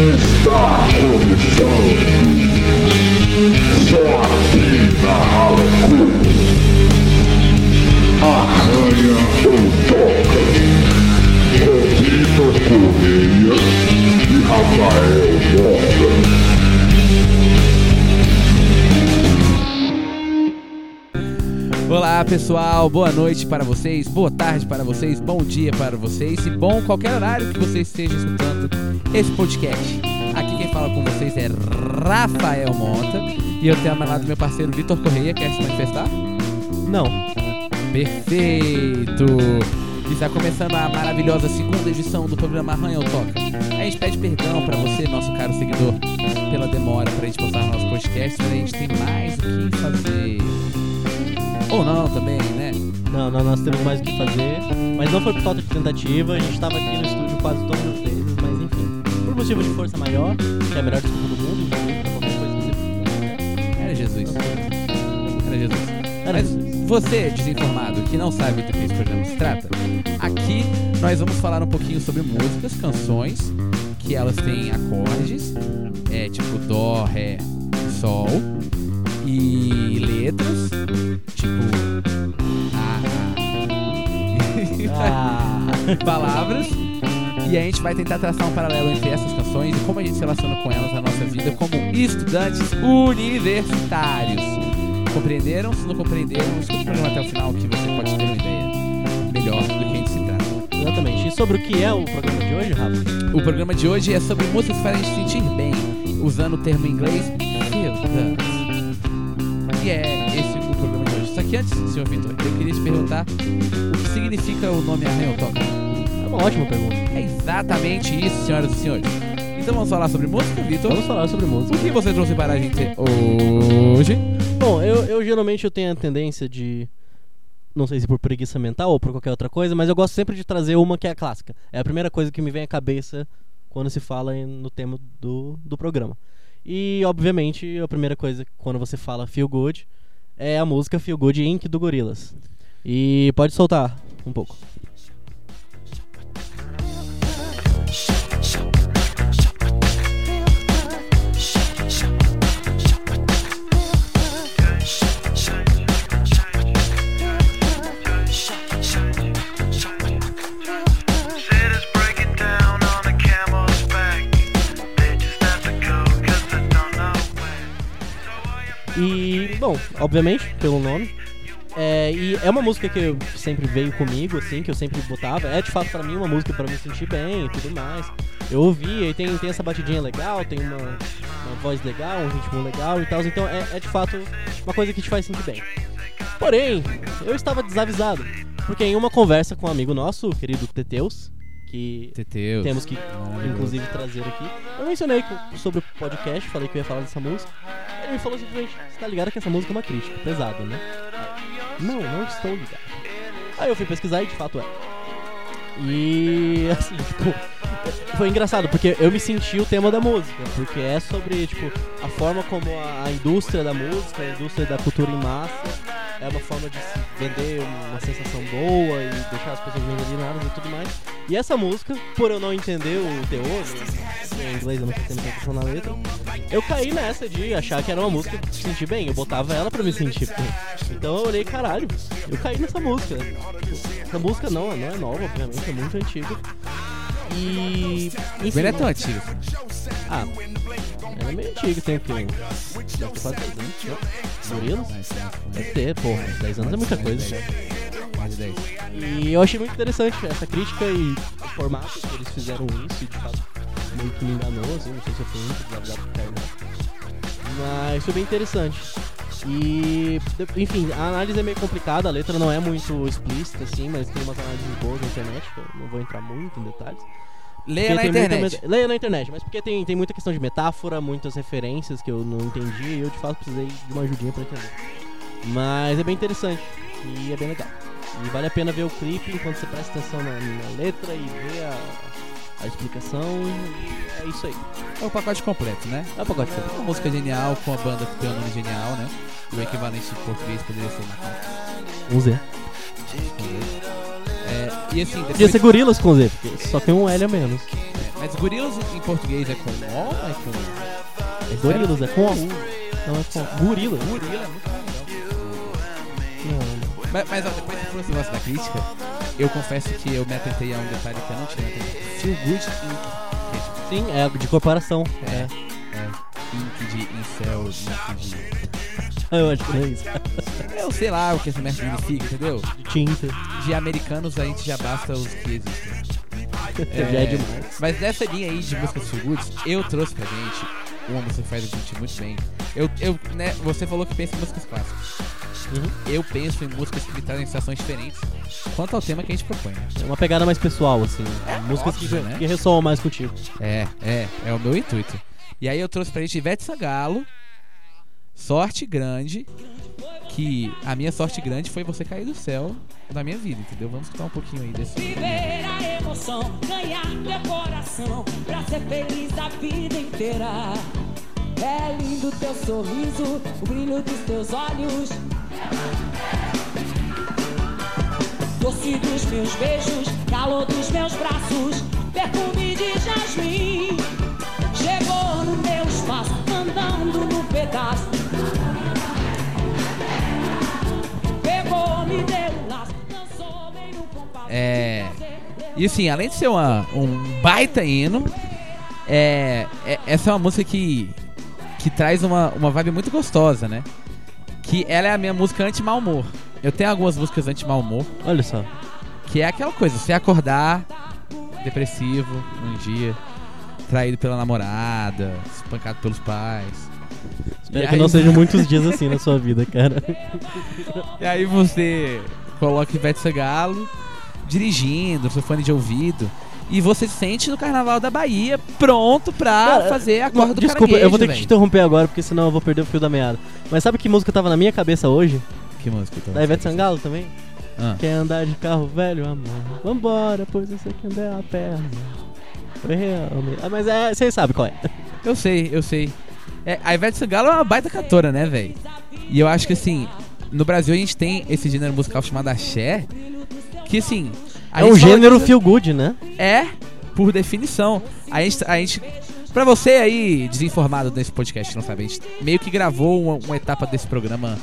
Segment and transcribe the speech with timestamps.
[0.00, 2.00] Está começando.
[3.90, 4.68] Só aqui
[5.02, 5.16] na
[5.50, 6.16] loucura.
[8.22, 10.40] Arranha ou toca.
[12.00, 13.54] Vitor Correia
[14.26, 16.19] e Rafael Mota.
[22.20, 26.50] Olá pessoal, boa noite para vocês, boa tarde para vocês, bom dia para vocês e
[26.50, 28.68] bom qualquer horário que você esteja escutando
[29.14, 30.02] esse podcast.
[30.34, 31.48] Aqui quem fala com vocês é
[32.04, 33.22] Rafael Monta
[33.62, 36.06] e eu tenho ao meu lado meu parceiro Vitor Correia, quer se manifestar?
[36.90, 37.06] Não.
[37.90, 39.24] Perfeito!
[40.12, 43.32] Está começando a maravilhosa segunda edição do programa Arranha ou Toca.
[43.78, 45.94] A gente pede perdão para você, nosso caro seguidor,
[46.50, 49.76] pela demora para a gente postar nosso podcast, mas a gente tem mais o que
[49.78, 50.89] fazer.
[51.72, 52.72] Ou não também, né?
[53.12, 54.58] Não, não, nós temos mais o que fazer.
[54.96, 57.86] Mas não foi por falta de tentativa, a gente estava aqui no estúdio quase todas
[57.86, 59.02] as vezes, mas enfim.
[59.24, 62.56] Por motivo de força maior, que é a melhor desculpa do mundo, pra qualquer coisa
[62.56, 64.34] que você Era Jesus.
[65.46, 65.88] Era Jesus.
[66.24, 66.86] Era Mas Jesus.
[66.86, 69.68] você, desinformado, que não sabe do que esse programa se trata,
[70.18, 70.64] aqui
[71.00, 73.52] nós vamos falar um pouquinho sobre músicas, canções,
[73.98, 75.54] que elas têm acordes,
[76.10, 77.38] é tipo dó, ré,
[78.00, 78.28] sol,
[79.26, 79.89] e
[80.20, 80.70] letras,
[81.34, 81.52] tipo
[82.74, 83.00] ah,
[85.00, 86.68] Ah, palavras.
[87.50, 90.14] E a gente vai tentar traçar um paralelo entre essas canções e como a gente
[90.14, 94.42] se relaciona com elas na nossa vida como estudantes universitários.
[95.12, 95.72] Compreenderam?
[95.72, 98.70] Se não compreenderam, escuta o programa até o final que você pode ter uma ideia
[99.32, 100.76] melhor do que a gente se trata.
[100.76, 101.28] exatamente.
[101.28, 103.36] E sobre o que é o programa de hoje, Rafa?
[103.36, 105.72] O programa de hoje é sobre músicas que fazem a gente sentir bem,
[106.22, 107.24] usando o termo em inglês
[107.70, 108.59] feel good.
[109.82, 111.34] E é esse o programa de hoje.
[111.34, 115.36] Só que antes, senhor Vitor, eu queria te perguntar o que significa o nome Arranha
[115.38, 115.58] Toca?
[115.58, 116.94] É uma ótima pergunta.
[116.94, 119.06] É exatamente isso, senhoras e senhores.
[119.58, 120.90] Então vamos falar sobre música, Vitor?
[120.90, 121.76] Vamos falar sobre música.
[121.76, 124.18] O que você trouxe para a gente hoje?
[124.58, 126.86] Bom, eu, eu geralmente eu tenho a tendência de.
[127.74, 130.36] Não sei se por preguiça mental ou por qualquer outra coisa, mas eu gosto sempre
[130.36, 131.56] de trazer uma que é a clássica.
[131.72, 133.26] É a primeira coisa que me vem à cabeça
[133.70, 136.18] quando se fala no tema do, do programa.
[136.64, 139.86] E, obviamente, a primeira coisa quando você fala Feel Good
[140.36, 141.68] é a música Feel Good Inc.
[141.68, 142.34] do Gorillaz.
[142.84, 144.56] E pode soltar um pouco.
[169.60, 171.14] Bom, obviamente, pelo nome.
[171.76, 175.46] É, e é uma música que sempre veio comigo, assim, que eu sempre botava.
[175.46, 178.10] É de fato pra mim uma música pra me sentir bem e tudo mais.
[178.50, 182.62] Eu ouvi e tem, tem essa batidinha legal, tem uma, uma voz legal, um ritmo
[182.62, 183.22] legal e tal.
[183.22, 184.20] Então é, é de fato
[184.64, 185.62] uma coisa que te faz sentir bem.
[186.38, 186.82] Porém,
[187.24, 188.24] eu estava desavisado.
[188.66, 191.30] Porque em uma conversa com um amigo nosso, o querido Teteus,
[191.70, 192.64] que Teteus.
[192.64, 192.98] temos que
[193.46, 194.50] inclusive trazer aqui.
[194.78, 195.24] Eu mencionei
[195.56, 197.50] sobre o podcast, falei que eu ia falar dessa música.
[198.02, 200.80] Ele me falou simplesmente, você tá ligado que essa música é uma crítica, pesada, né?
[201.78, 202.78] Não, não estou ligado.
[203.58, 204.64] Aí eu fui pesquisar e de fato é.
[205.82, 207.32] E assim, tipo,
[208.16, 211.70] foi engraçado, porque eu me senti o tema da música, porque é sobre, tipo,
[212.02, 215.62] a forma como a, a indústria da música, a indústria da cultura em massa,
[216.20, 220.44] é uma forma de se vender uma sensação boa e deixar as pessoas mais alienadas
[220.44, 220.88] e tudo mais.
[221.28, 223.44] E essa música, por eu não entender o teor,
[224.36, 225.94] né, em inglês eu não prestei muita atenção na letra,
[226.50, 229.06] eu caí nessa de achar que era uma música de se sentir bem.
[229.06, 230.46] Eu botava ela pra me sentir bem.
[230.90, 231.88] Então eu olhei, caralho,
[232.28, 233.16] eu caí nessa música.
[234.02, 236.36] Essa música não, não é nova, obviamente, é muito antiga.
[237.32, 238.12] E.
[238.42, 239.20] Enfim, Ele é tão antigo.
[240.08, 240.24] Ah,
[241.30, 242.12] é meio antiga, tem o quê?
[242.98, 243.74] Deve ter quase 10 anos.
[244.48, 244.56] não?
[244.56, 244.88] Murilos?
[245.52, 247.36] Deve ter, porra, 10 anos é muita coisa.
[248.18, 248.56] Mais de 10.
[249.24, 253.06] E eu achei muito interessante essa crítica e o formato que eles fizeram isso, e
[253.06, 253.38] de fato
[253.96, 256.70] meio que me enganou, assim, não sei se eu fui muito desavisado por nessa.
[257.58, 258.78] Mas foi bem interessante.
[259.46, 260.20] E,
[260.56, 264.22] enfim, a análise é meio complicada, a letra não é muito explícita, assim, mas tem
[264.22, 267.02] umas análises boas na internet, que eu não vou entrar muito em detalhes.
[267.66, 268.40] Leia na muita internet.
[268.42, 272.10] met- Leia na internet, mas porque tem, tem muita questão de metáfora, muitas referências que
[272.10, 274.70] eu não entendi e eu de fato precisei de uma ajudinha pra entender.
[275.46, 276.62] Mas é bem interessante
[277.04, 277.68] e é bem legal.
[278.24, 281.18] E vale a pena ver o clipe enquanto você presta atenção na, na letra e
[281.18, 283.22] ver a, a explicação.
[283.22, 284.54] E é isso aí.
[285.00, 286.04] É o pacote completo, né?
[286.18, 286.74] É o pacote É completo.
[286.76, 289.08] uma música genial com a banda que tem um nome genial, né?
[289.56, 291.32] O equivalente em português poderia ser Natal.
[292.12, 292.38] Um Z.
[294.50, 297.60] É, e assim, depois, ser gorilas com Z, porque só tem um L a menos.
[298.18, 301.52] Mas gorilas em português é com O ou é com.
[301.52, 302.34] É gorilas, é com O.
[303.06, 303.96] Não é com Gorila.
[303.96, 304.80] Gorila é muito legal.
[306.44, 306.58] Não,
[307.12, 308.82] Mas, mas ó, depois que falou esse negócio da crítica,
[309.38, 311.90] eu confesso que eu me atentei a um detalhe que eu não tinha atentado.
[312.20, 313.88] Feel Good Inc.
[313.88, 315.04] Sim, é de corporação.
[315.26, 315.34] É.
[315.34, 315.46] É.
[315.96, 316.08] É.
[316.56, 318.50] Inc de incel, Inc de.
[319.32, 320.04] Eu acho que é isso.
[320.76, 322.60] Eu sei lá o que essa merda significa, entendeu?
[322.76, 323.28] De tinta.
[323.64, 326.20] De americanos a gente já basta os que existem.
[326.94, 327.66] Já é demais.
[327.78, 330.66] Mas dessa linha aí de músicas feel goods, eu trouxe pra gente
[331.08, 332.36] uma música que faz a gente muito bem.
[332.74, 335.18] Eu, eu, né, você falou que pensa em músicas clássicas.
[335.76, 335.90] Uhum.
[336.12, 338.20] Eu penso em músicas que me trazem sensações diferentes
[338.74, 339.72] quanto ao tema que a gente propõe.
[339.72, 339.88] né?
[340.00, 341.24] É uma pegada mais pessoal, assim.
[341.66, 342.38] Músicas óbvio, que, né?
[342.38, 343.34] que ressoam mais contigo.
[343.60, 345.20] É, é, é o meu intuito.
[345.60, 347.24] E aí eu trouxe pra gente Ivete Sangalo,
[348.40, 349.46] Sorte Grande,
[350.30, 352.74] que a minha sorte grande foi você cair do céu
[353.12, 353.88] da minha vida, entendeu?
[353.88, 354.98] Vamos escutar um pouquinho aí desse.
[354.98, 360.72] Viver a emoção, ganhar teu coração, pra ser feliz a vida inteira.
[361.62, 365.10] É lindo teu sorriso, o brilho dos teus olhos.
[368.58, 373.96] Doce dos meus beijos, calor dos meus braços, perfume de jasmim.
[374.74, 378.29] Chegou no meu espaço, andando no pedaço.
[384.50, 385.06] É.
[385.76, 388.24] E assim, além de ser uma, um baita hino,
[389.08, 391.08] é, é- essa é uma música que,
[391.78, 393.82] que traz uma, uma vibe muito gostosa, né?
[394.62, 396.24] Que ela é a minha música anti-mau humor.
[396.62, 398.64] Eu tenho algumas músicas anti-mau humor, Olha só.
[399.28, 400.84] que é aquela coisa, você acordar
[401.64, 403.14] depressivo um dia,
[403.88, 406.90] traído pela namorada, espancado pelos pais.
[407.62, 410.02] Espero que aí- não sejam muitos dias assim na sua vida, cara.
[411.20, 412.20] E aí você
[412.58, 413.88] coloca Ivete Sangalo
[414.50, 416.30] dirigindo, seu fone de ouvido.
[416.68, 420.60] E você se sente no Carnaval da Bahia, pronto pra Cara, fazer a corda do
[420.60, 423.00] Desculpa, eu vou ter que te interromper agora, porque senão eu vou perder o fio
[423.00, 423.38] da meada.
[423.70, 425.40] Mas sabe que música tava na minha cabeça hoje?
[425.80, 426.16] Que música?
[426.18, 426.34] então?
[426.34, 427.26] Da Ivete Sangalo também?
[427.76, 427.96] Ah.
[427.98, 429.80] Quer andar de carro velho, amor?
[429.82, 431.90] Vambora, pois eu sei que andar a perna.
[433.62, 434.74] Ah, mas é, vocês sabem qual é.
[435.24, 436.10] Eu sei, eu sei.
[436.64, 438.74] É, a Ivete Sangalo é uma baita cantora, né, velho?
[439.28, 440.08] E eu acho que assim,
[440.52, 443.06] no Brasil a gente tem esse gênero musical chamado axé,
[443.90, 444.30] que assim...
[444.72, 446.14] É um gênero feel good, né?
[446.38, 446.66] É,
[447.14, 448.00] por definição.
[448.30, 449.02] A gente, a gente.
[449.52, 453.56] Pra você aí, desinformado desse podcast, não sabe, a gente meio que gravou uma, uma
[453.56, 454.56] etapa desse programa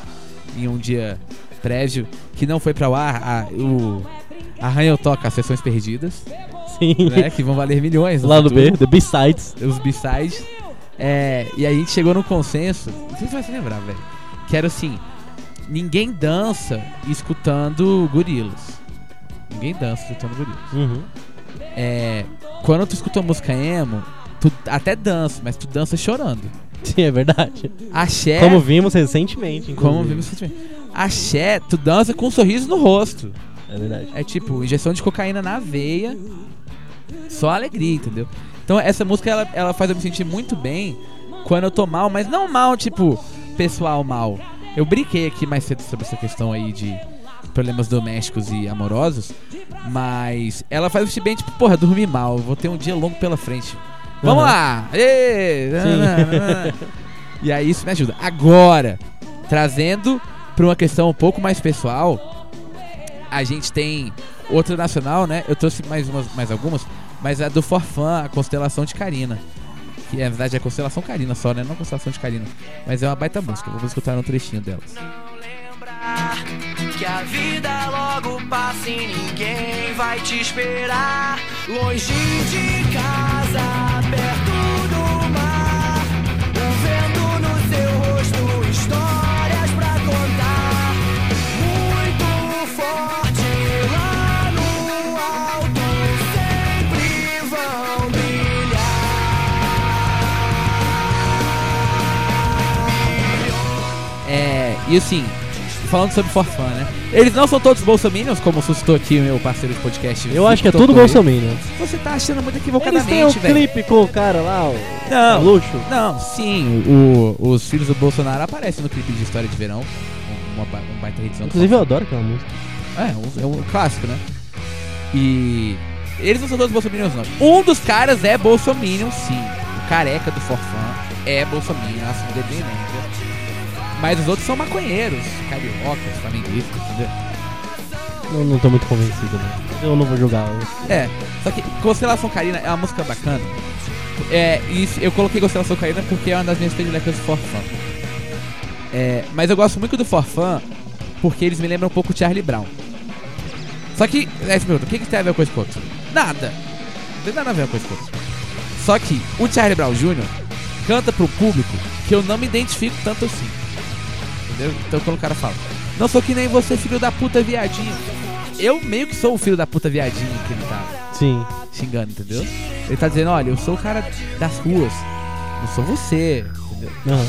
[0.57, 1.19] em um dia
[1.62, 4.01] prévio, que não foi pra ar, a, o
[4.62, 6.23] Arranha Toca, as sessões perdidas,
[6.80, 7.09] Sim.
[7.12, 7.30] né?
[7.30, 8.23] Que vão valer milhões.
[8.23, 9.56] Lá no B, The B-Sides.
[9.62, 10.41] Os B-sides.
[10.97, 14.00] É, e a gente chegou num consenso, não sei se vai se lembrar, velho.
[14.47, 14.97] Que era assim:
[15.68, 18.76] ninguém dança escutando gorilas.
[19.51, 20.73] Ninguém dança escutando gorilas.
[20.73, 21.01] Uhum.
[21.75, 22.25] É,
[22.63, 24.03] quando tu escuta música emo,
[24.39, 26.41] tu até dança, mas tu dança chorando.
[26.83, 27.71] Sim, é verdade.
[27.91, 30.09] Axé, Como vimos recentemente, como inclusive.
[30.09, 30.77] vimos recentemente.
[30.94, 33.31] Axé, tu dança com um sorriso no rosto.
[33.69, 34.07] É verdade.
[34.13, 36.17] É tipo, injeção de cocaína na veia,
[37.29, 38.27] só alegria, entendeu?
[38.63, 40.97] Então essa música, ela, ela faz eu me sentir muito bem
[41.45, 43.17] quando eu tô mal, mas não mal, tipo,
[43.55, 44.38] pessoal mal.
[44.75, 46.95] Eu brinquei aqui mais cedo sobre essa questão aí de
[47.54, 49.31] problemas domésticos e amorosos,
[49.89, 53.38] mas ela faz sentir bem, tipo, porra, dormir mal, vou ter um dia longo pela
[53.38, 53.78] frente.
[54.22, 54.51] Vamos Aham.
[54.51, 54.89] lá!
[57.42, 58.16] E aí isso me ajuda.
[58.19, 58.97] Agora,
[59.47, 60.21] trazendo
[60.56, 62.50] pra uma questão um pouco mais pessoal,
[63.30, 64.11] a gente tem
[64.50, 65.44] outra nacional, né?
[65.47, 66.85] Eu trouxe mais, umas, mais algumas,
[67.21, 69.38] mas a do Forfã, a Constelação de Karina.
[70.09, 71.64] Que na verdade é Constelação Karina só, né?
[71.64, 72.45] Não Constelação de Karina.
[72.85, 73.69] Mas é uma baita música.
[73.69, 74.95] Vamos escutar um trechinho delas.
[74.95, 76.67] lembrar
[76.97, 81.37] que a vida logo passa e ninguém vai te esperar.
[81.68, 82.13] Longe
[82.49, 86.01] de casa, perto do mar,
[86.56, 90.95] o vento no seu rosto, histórias pra contar.
[91.61, 92.27] Muito
[92.75, 93.49] forte
[93.94, 94.69] lá no
[95.18, 95.87] alto,
[96.33, 97.13] sempre
[97.47, 98.97] vão brilhar.
[104.27, 105.23] É, e assim,
[105.92, 106.86] falando sobre Forfã, né?
[107.14, 110.30] Eles não são todos bolsominions, como suscitou aqui o meu parceiro de podcast.
[110.33, 111.54] Eu acho que é tudo bolsominion.
[111.80, 113.54] Você tá achando muito Eles têm um equivocadamente, velho.
[113.56, 114.76] clipe com o cara lá, o
[115.09, 115.42] Não.
[115.42, 115.78] Luxo.
[115.90, 119.81] Não, sim, o- os filhos do Bolsonaro aparecem no clipe de História de Verão.
[120.56, 121.47] Uma, ba- um baita edição.
[121.47, 122.49] Inclusive eu adoro aquela música.
[122.97, 124.18] É, um, é um clássico, né?
[125.14, 125.76] E
[126.19, 127.23] eles não são todos bolsominions, não.
[127.59, 129.40] Um dos caras é bolsominion, sim.
[129.85, 130.64] O careca do Forfã
[131.26, 132.96] é bolsominion, assim, de bem lembra.
[134.01, 137.09] Mas os outros são maconheiros, cariocas, flamenguistas, entendeu?
[138.31, 139.59] Não, não tô muito convencido, né?
[139.81, 140.47] Eu não vou jogar.
[140.89, 141.09] É,
[141.44, 143.39] só que Constelação Carina é uma música bacana.
[144.31, 147.59] É, e isso- eu coloquei Constelação Carina porque é uma das minhas prediletas do Forfã.
[148.94, 150.61] É, mas eu gosto muito do Forfã
[151.21, 152.66] porque eles me lembram um pouco o Charlie Brown.
[153.97, 155.81] Só que, aí você pergunta, o que, que tem a ver com esse outro?
[156.13, 156.54] Nada.
[157.18, 158.06] Não tem nada a ver com esse outro.
[158.85, 160.23] Só que o Charlie Brown Jr.
[160.85, 161.69] canta pro público
[162.07, 163.47] que eu não me identifico tanto assim.
[164.57, 164.76] Entendeu?
[164.87, 165.54] Então quando o cara fala,
[165.99, 167.94] não sou que nem você, filho da puta viadinho.
[168.57, 170.83] Eu meio que sou o filho da puta viadinho que ele tá
[171.14, 171.45] Sim.
[171.71, 172.44] xingando, entendeu?
[172.87, 174.04] Ele tá dizendo, olha, eu sou o cara
[174.40, 174.92] das ruas,
[175.61, 176.92] não sou você, entendeu?
[177.07, 177.28] Aham.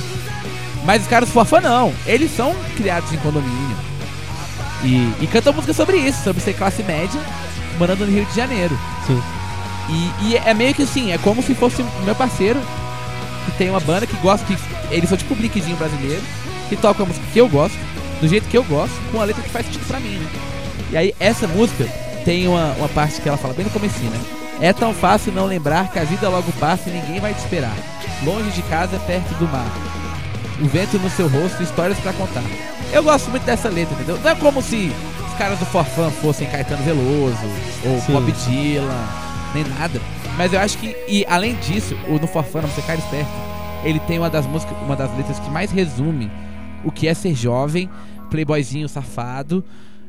[0.84, 3.76] Mas os caras Forfã não, eles são criados em condomínio.
[4.82, 7.20] E, e cantam música sobre isso, sobre ser classe média,
[7.78, 8.78] morando no Rio de Janeiro.
[9.06, 9.20] Sim.
[9.90, 12.60] E, e é meio que assim, é como se fosse o meu parceiro,
[13.44, 14.56] que tem uma banda que gosta, que
[14.90, 16.22] eles são tipo um bliquezinho brasileiro,
[16.68, 17.76] que toca a música que eu gosto,
[18.20, 20.26] do jeito que eu gosto, com a letra que faz sentido pra mim, né?
[20.90, 21.86] E aí, essa música
[22.24, 24.20] tem uma, uma parte que ela fala bem no comecinho, né?
[24.60, 27.76] É tão fácil não lembrar que a vida logo passa e ninguém vai te esperar.
[28.24, 29.70] Longe de casa, perto do mar.
[30.60, 32.42] O vento no seu rosto, histórias pra contar.
[32.92, 34.18] Eu gosto muito dessa letra, entendeu?
[34.18, 34.90] Não é como se
[35.28, 37.38] os caras do Forfã fossem Caetano Veloso,
[37.84, 38.12] ou Sim.
[38.12, 39.06] Bob Dylan,
[39.54, 40.00] nem nada.
[40.36, 43.30] Mas eu acho que, e além disso, o No Forfã, não você cara esperto,
[43.84, 46.30] ele tem uma das músicas, uma das letras que mais resume
[46.84, 47.90] o que é ser jovem,
[48.30, 49.64] playboyzinho safado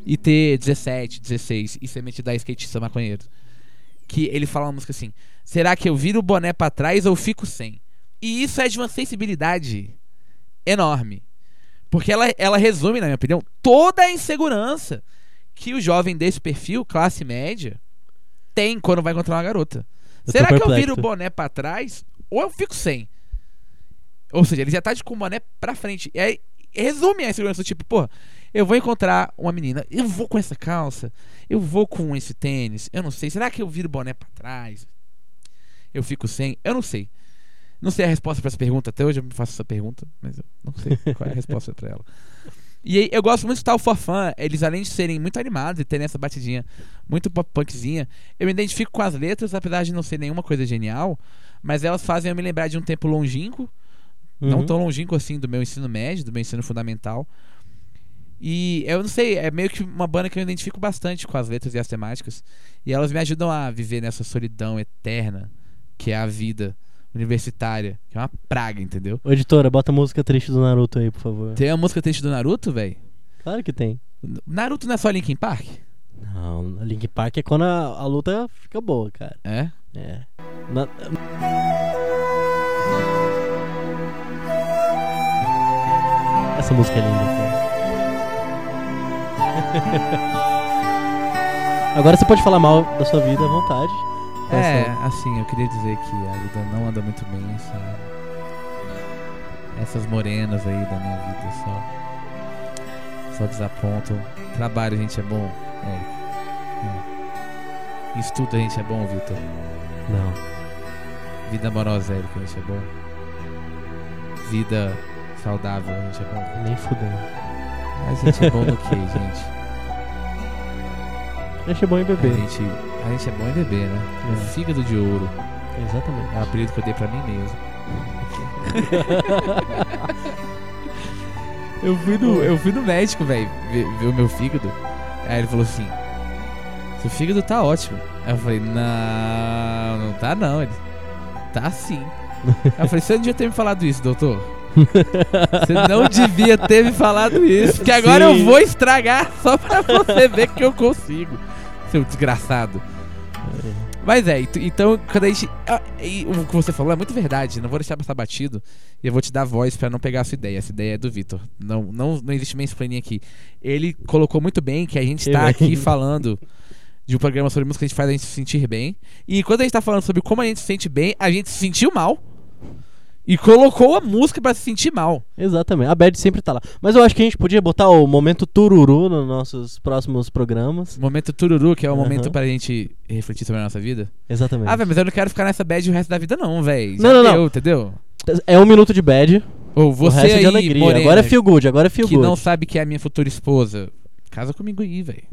[0.05, 3.23] e ter 17, 16 e ser metido a skatista maconheiro.
[4.07, 7.15] Que ele fala uma música assim: Será que eu viro o boné pra trás ou
[7.15, 7.81] fico sem?
[8.21, 9.95] E isso é de uma sensibilidade
[10.65, 11.23] enorme.
[11.89, 15.03] Porque ela, ela resume, na minha opinião, toda a insegurança
[15.55, 17.79] que o jovem desse perfil, classe média,
[18.53, 19.85] tem quando vai encontrar uma garota.
[20.25, 23.09] Eu Será que eu viro o boné pra trás ou eu fico sem?
[24.31, 26.11] Ou seja, ele já tá de com o boné pra frente.
[26.13, 26.39] E aí
[26.71, 28.07] resume a insegurança, tipo, pô,
[28.53, 31.11] eu vou encontrar uma menina, eu vou com essa calça,
[31.49, 34.27] eu vou com esse tênis, eu não sei, será que eu viro o boné pra
[34.33, 34.88] trás?
[35.93, 36.57] Eu fico sem?
[36.63, 37.09] Eu não sei.
[37.81, 40.38] Não sei a resposta pra essa pergunta, até hoje eu me faço essa pergunta, mas
[40.38, 42.05] eu não sei qual é a resposta pra ela.
[42.83, 45.81] E aí, eu gosto muito de estar o Forfã, eles além de serem muito animados
[45.81, 46.65] e terem essa batidinha
[47.07, 48.07] muito pop punkzinha,
[48.39, 51.19] eu me identifico com as letras, apesar de não ser nenhuma coisa genial,
[51.61, 53.69] mas elas fazem eu me lembrar de um tempo longínquo,
[54.39, 54.65] não Uhum.
[54.65, 57.27] tão longínquo assim do meu ensino médio, do meu ensino fundamental.
[58.41, 61.50] E eu não sei, é meio que uma banda que eu identifico bastante com as
[61.50, 62.41] letras e as temáticas.
[62.86, 65.51] E elas me ajudam a viver nessa solidão eterna
[65.98, 66.74] que é a vida
[67.13, 69.19] universitária, que é uma praga, entendeu?
[69.24, 71.53] Ô, editora, bota a música triste do Naruto aí, por favor.
[71.55, 72.96] Tem a música triste do Naruto, velho?
[73.43, 74.00] Claro que tem.
[74.48, 75.65] Naruto não é só Linkin Park?
[76.34, 79.38] Não, Link Park é quando a, a luta fica boa, cara.
[79.43, 79.69] É?
[79.96, 80.22] É.
[80.72, 80.88] Na-
[86.59, 87.59] Essa música é linda, cara.
[91.95, 93.91] Agora você pode falar mal da sua vida à vontade.
[94.51, 97.95] É, Essa- assim, eu queria dizer que a vida não anda muito bem, sabe?
[99.81, 101.83] Essas morenas aí da minha vida só.
[103.37, 104.19] Só desapontam.
[104.55, 105.49] Trabalho, gente, é bom,
[105.83, 106.19] Érica.
[108.15, 108.19] É.
[108.19, 109.37] Estudo, a gente é bom, Vitor.
[110.09, 110.33] Não.
[111.51, 112.79] Vida amorosa, a gente é bom.
[114.49, 114.93] Vida
[115.43, 116.43] saudável, a gente é bom.
[116.63, 117.12] Nem fudeu.
[118.10, 119.43] A gente é bom no quê, gente?
[121.72, 122.34] Achei bom em A beber.
[122.34, 122.63] gente,
[123.05, 124.01] a gente é bom em beber, né?
[124.31, 124.36] É.
[124.53, 125.29] Fígado de ouro.
[125.88, 126.36] Exatamente.
[126.36, 127.58] É o apelido que eu dei pra mim mesmo.
[131.84, 134.72] eu, fui no, eu fui no médico, velho, ver, ver o meu fígado.
[135.27, 135.88] Aí ele falou assim:
[137.01, 138.00] Seu fígado tá ótimo.
[138.25, 140.63] Aí eu falei: Não, não tá não.
[140.63, 140.72] Ele:
[141.53, 142.03] Tá sim.
[142.65, 144.39] Aí eu falei: Você não devia ter me falado isso, doutor.
[144.75, 147.77] Você não devia ter me falado isso.
[147.77, 148.39] Porque agora Sim.
[148.39, 151.38] eu vou estragar só pra você ver que eu consigo.
[151.91, 152.81] Seu desgraçado.
[154.05, 155.47] Mas é, ent- então quando a gente.
[155.67, 155.81] ah,
[156.39, 158.61] o que você falou é muito verdade, não vou deixar passar batido.
[159.03, 160.57] E eu vou te dar voz pra não pegar a sua ideia.
[160.57, 161.39] Essa ideia é do Vitor.
[161.59, 163.21] Não, não, não existe mansplaining aqui.
[163.61, 165.49] Ele colocou muito bem que a gente tá bem.
[165.49, 166.39] aqui falando
[167.05, 168.95] de um programa sobre música que a gente faz a gente se sentir bem.
[169.27, 171.49] E quando a gente tá falando sobre como a gente se sente bem, a gente
[171.49, 172.23] se sentiu mal.
[173.31, 175.24] E colocou a música pra se sentir mal.
[175.38, 175.88] Exatamente.
[175.88, 176.62] A Bad sempre tá lá.
[176.81, 180.98] Mas eu acho que a gente podia botar o momento tururu nos nossos próximos programas.
[180.98, 182.01] Momento tururu, que é o Aham.
[182.01, 184.12] momento pra gente refletir sobre a nossa vida.
[184.27, 184.67] Exatamente.
[184.67, 187.00] Ah, velho, mas eu não quero ficar nessa bad o resto da vida, não, velho.
[187.00, 187.33] Não, não, não.
[187.33, 187.93] Deu, entendeu?
[188.48, 189.43] É um minuto de bad.
[189.75, 190.83] Ou o você resto é aí, de alegria.
[190.83, 192.27] morena, Agora é feel good, agora é feel que good.
[192.27, 193.89] não sabe que é a minha futura esposa,
[194.31, 195.24] casa comigo aí, velho.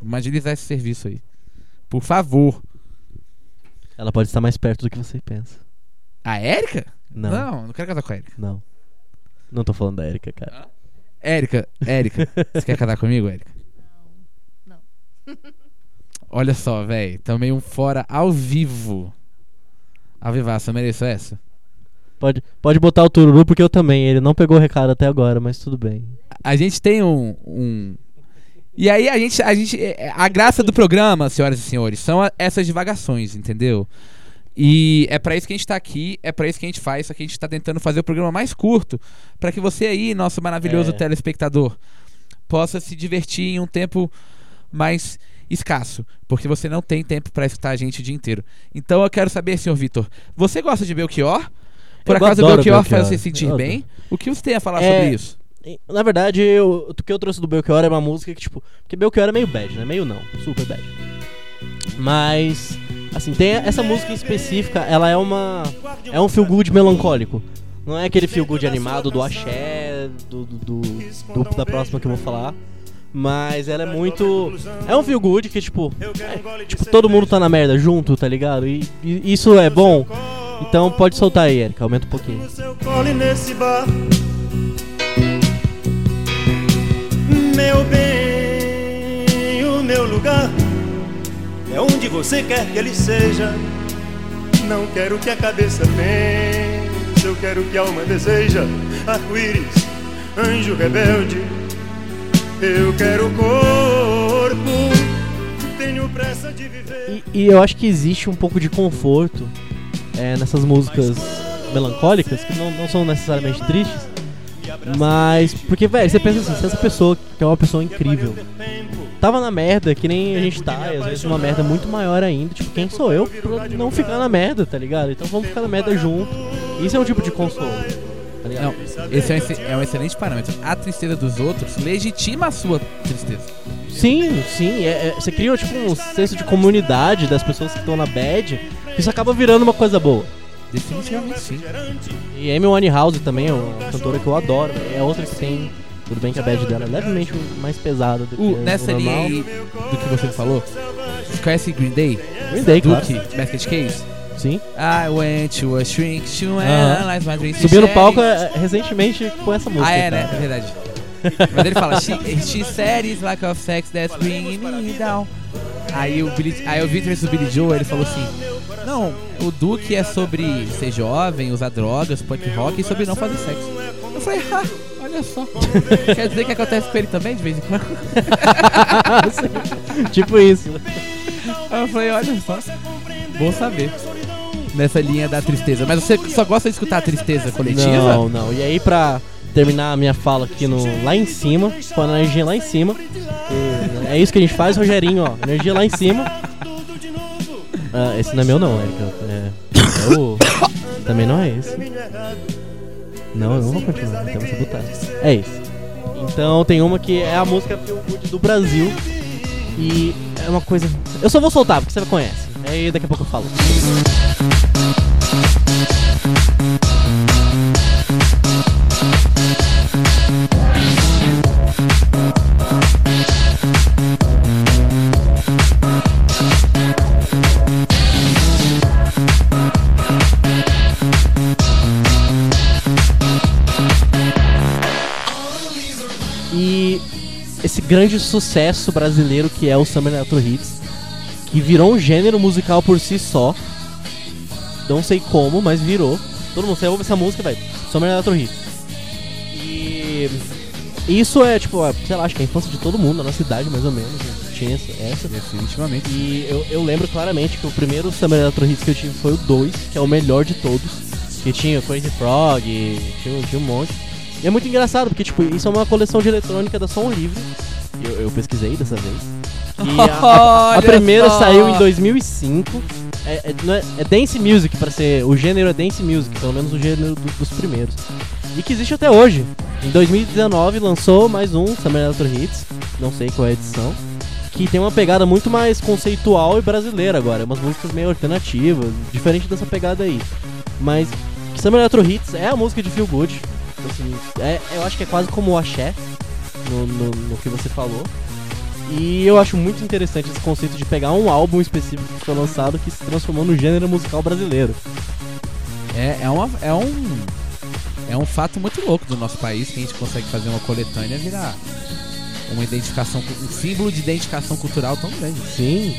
[0.00, 1.20] Imagina usar esse serviço aí.
[1.88, 2.62] Por favor.
[3.98, 5.58] Ela pode estar mais perto do que você pensa.
[6.22, 6.86] A Érica?
[7.14, 7.30] Não.
[7.30, 8.32] Não, não quero casar com a Érica.
[8.38, 8.62] Não.
[9.50, 10.68] Não tô falando da Erika, cara.
[11.20, 13.50] Érica, Érica, você quer casar comigo, Érica?
[14.66, 14.78] Não.
[16.30, 17.18] Olha só, velho.
[17.20, 19.12] Também um fora ao vivo.
[20.20, 21.38] Ao vivaço, eu mereço essa?
[22.18, 24.06] Pode, pode botar o Tururu, porque eu também.
[24.06, 26.06] Ele não pegou o recado até agora, mas tudo bem.
[26.44, 27.34] A gente tem um.
[27.46, 27.96] um-
[28.76, 29.82] E aí a gente, a gente.
[29.82, 33.88] é, A graça do programa, senhoras e senhores, são a- essas divagações, entendeu?
[34.56, 36.80] E é pra isso que a gente tá aqui, é pra isso que a gente
[36.80, 39.00] faz, só que a gente tá tentando fazer o programa mais curto,
[39.38, 40.92] pra que você aí, nosso maravilhoso É.
[40.92, 41.76] telespectador,
[42.48, 44.10] possa se divertir em um tempo
[44.72, 48.44] mais escasso, porque você não tem tempo pra escutar a gente o dia inteiro.
[48.74, 51.50] Então eu quero saber, senhor Vitor, você gosta de Belchior?
[52.04, 53.84] Por Eu acaso o Belchior, Belchior, faz você sentir bem?
[54.10, 55.38] O que você tem a falar É, sobre isso?
[55.88, 58.62] Na verdade, eu, o que eu trouxe do Belchior é uma música que, tipo.
[58.82, 59.84] Porque Belchior é meio bad, né?
[59.84, 60.82] Meio não, super bad.
[61.98, 62.78] Mas.
[63.14, 65.62] Assim, tem essa música específica, ela é uma.
[66.12, 67.42] É um feel good melancólico.
[67.86, 72.06] Não é aquele feel good animado do axé, do, do, do- do- da próxima que
[72.06, 72.54] eu vou falar.
[73.12, 74.52] Mas ela é muito.
[74.86, 75.92] É um feel good que, tipo.
[76.00, 78.66] é, tipo, todo mundo tá na merda junto, tá ligado?
[78.68, 80.06] E, e isso é bom.
[80.62, 82.46] Então pode soltar aí, Erika, aumenta um pouquinho.
[87.56, 90.50] Meu bem, o meu lugar
[91.74, 93.54] é onde você quer que ele seja.
[94.66, 98.62] Não quero que a cabeça pense, eu quero que a alma deseja.
[99.06, 99.86] Arco-íris,
[100.36, 101.42] anjo rebelde,
[102.60, 104.60] eu quero corpo.
[105.78, 107.22] Tenho pressa de viver.
[107.32, 109.48] E, e eu acho que existe um pouco de conforto
[110.16, 111.16] é, nessas músicas
[111.72, 114.08] melancólicas, que não, não são necessariamente tristes,
[114.98, 115.54] mas.
[115.54, 118.34] Porque, velho, você pensa assim, se essa pessoa, que é uma pessoa incrível,
[119.20, 122.22] tava na merda, que nem a gente tá, e às vezes uma merda muito maior
[122.22, 125.10] ainda, tipo, quem sou eu pra não ficar na merda, tá ligado?
[125.10, 126.28] Então vamos ficar na merda junto.
[126.80, 127.70] Isso é um tipo de consolo.
[128.42, 128.64] Tá ligado?
[128.64, 128.74] Não,
[129.12, 130.54] esse é um, é um excelente parâmetro.
[130.62, 133.42] A tristeza dos outros legitima a sua tristeza.
[133.90, 134.84] Sim, sim.
[134.84, 138.58] é- é- você cria tipo um senso de comunidade das pessoas que estão na bad,
[138.94, 140.24] que isso acaba virando uma coisa boa.
[140.72, 141.60] Definitivamente sim.
[142.38, 144.72] E Amy Winehouse também é uma cantora que eu adoro.
[144.96, 145.70] É outra que tem.
[146.10, 148.90] Tudo bem que a bad dela é levemente mais pesada do que O, o nessa
[148.92, 149.24] linha normal.
[149.26, 149.42] aí
[149.90, 152.18] do que você falou, você conhece Green Day?
[152.50, 153.06] Green Day, claro.
[153.06, 154.02] Duke, Basket Case?
[154.36, 154.60] Sim.
[154.76, 156.96] I went to a shrink to Aham.
[156.98, 157.58] analyze my dreams.
[157.60, 159.88] Subiu no palco é, recentemente com essa música.
[159.88, 160.28] Ah, é, né?
[160.32, 160.66] É verdade.
[161.54, 162.12] Mas ele fala, she,
[162.44, 165.28] she said it's like of sex that's bringing me down.
[165.92, 168.26] Aí o, Billy, aí o Victor do Billy Joe, ele falou assim,
[168.86, 173.36] não, o Duke é sobre ser jovem, usar drogas, punk rock e sobre não fazer
[173.36, 173.70] sexo.
[174.14, 174.62] Eu falei, ah,
[175.10, 175.46] olha só.
[176.14, 177.84] Quer dizer que acontece com ele também de vez em quando?
[180.12, 180.70] Tipo isso.
[181.70, 182.58] Aí eu falei, olha só,
[183.38, 183.90] bom saber.
[184.74, 185.84] Nessa linha da tristeza.
[185.86, 188.14] Mas você só gosta de escutar a tristeza coletiva?
[188.14, 188.52] Não, não.
[188.52, 189.20] E aí, pra
[189.52, 192.94] terminar a minha fala aqui no lá em cima, com a energia lá em cima.
[194.08, 195.34] é isso que a gente faz, Rogerinho, ó.
[195.42, 196.24] Energia lá em cima.
[197.92, 199.12] Ah, esse não é meu, não, Erika.
[199.28, 199.50] É,
[200.12, 200.38] é o.
[201.04, 201.76] Também não é esse.
[203.34, 204.82] Não, eu não vou continuar, então você botar.
[205.22, 205.60] É esse.
[206.22, 208.92] Então tem uma que é a música Feel Good do Brasil.
[209.78, 210.14] E
[210.44, 210.88] é uma coisa.
[211.22, 212.48] Eu só vou soltar, porque você conhece.
[212.66, 213.46] Aí daqui a pouco eu falo.
[237.90, 240.80] Grande sucesso brasileiro que é o Summer Electro Hits,
[241.50, 243.52] que virou um gênero musical por si só.
[244.88, 246.16] Não sei como, mas virou.
[246.54, 247.58] Todo mundo, ouve essa música, velho.
[247.90, 248.54] Summer Electro Hits.
[249.52, 250.30] E
[251.08, 253.24] isso é, tipo, é, sei lá, acho que é a infância de todo mundo, na
[253.24, 254.12] nossa idade mais ou menos.
[254.12, 254.34] né?
[254.54, 254.74] Tinha
[255.10, 255.26] essa.
[255.26, 256.08] Definitivamente.
[256.10, 259.32] E eu, eu lembro claramente que o primeiro Summer Electro Hits que eu tive foi
[259.32, 260.90] o 2, que é o melhor de todos.
[261.42, 263.92] Que tinha o Crazy Frog, tinha, tinha um monte.
[264.44, 267.40] E é muito engraçado, porque tipo, isso é uma coleção de eletrônica da Som Livre.
[268.02, 269.16] Eu, eu pesquisei dessa vez.
[269.82, 271.38] E a, a- a primeira só!
[271.40, 272.82] saiu em 2005.
[273.26, 275.24] É, é, é- é dance music para ser.
[275.24, 277.94] O gênero é dance music, pelo menos o gênero do- dos primeiros.
[278.56, 279.44] E que existe até hoje.
[279.82, 282.66] Em 2019 lançou mais um Summer Electro Hits,
[282.98, 283.94] não sei qual é a edição,
[284.52, 289.48] que tem uma pegada muito mais conceitual e brasileira agora, umas músicas meio alternativas, diferente
[289.48, 290.20] dessa pegada aí.
[290.80, 291.08] Mas
[291.56, 293.40] Summer Electro Hits é a música de Feel Good.
[293.88, 295.94] assim, é, eu acho que é quase como o axé
[296.70, 298.02] no, no, no que você falou.
[298.90, 302.78] E eu acho muito interessante esse conceito de pegar um álbum específico que foi lançado
[302.78, 304.74] que se transformou no gênero musical brasileiro.
[305.94, 307.18] É, é, uma, é um.
[308.08, 311.16] É um fato muito louco do nosso país que a gente consegue fazer uma coletânea
[311.16, 311.54] virar
[312.52, 315.40] uma identificação, um símbolo de identificação cultural tão grande.
[315.56, 315.96] Sim.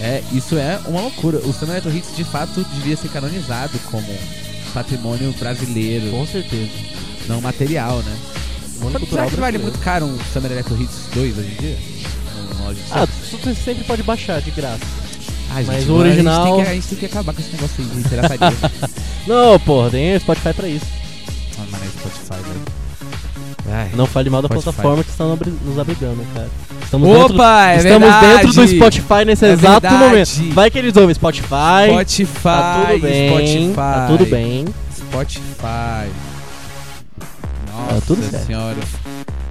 [0.00, 1.38] É, isso é uma loucura.
[1.38, 4.06] O Summer Electro Hits de fato devia ser canonizado como
[4.72, 6.70] patrimônio brasileiro, Com certeza.
[7.26, 8.16] não material, né?
[9.10, 11.76] Será que vale muito caro um Summer Electro Hits 2 hoje em dia?
[12.92, 14.80] Ah, você sempre pode baixar de graça.
[15.50, 17.40] Ai, mas gente, o original- A gente, tem que, a gente tem que acabar com
[17.40, 18.56] esse negócio aí de pirataria.
[19.26, 20.86] Não, porra, tem Spotify pra isso.
[21.58, 22.78] Ah, mano, é Spotify, velho.
[23.70, 23.90] Ai.
[23.94, 24.64] Não fale mal da Spotify.
[24.64, 26.48] plataforma que está nos abrigando, cara.
[26.84, 28.26] Estamos dentro, Opa, é estamos verdade.
[28.46, 30.04] dentro do Spotify nesse É exato verdade.
[30.04, 30.54] momento.
[30.54, 31.88] Vai que eles ouvem Spotify.
[31.90, 33.28] Spotify, Tá tudo bem.
[33.30, 33.74] Spotify.
[33.74, 34.64] Tá tudo bem.
[34.96, 36.08] Spotify.
[37.88, 38.46] Nossa Tá tudo certo.
[38.46, 38.76] senhora.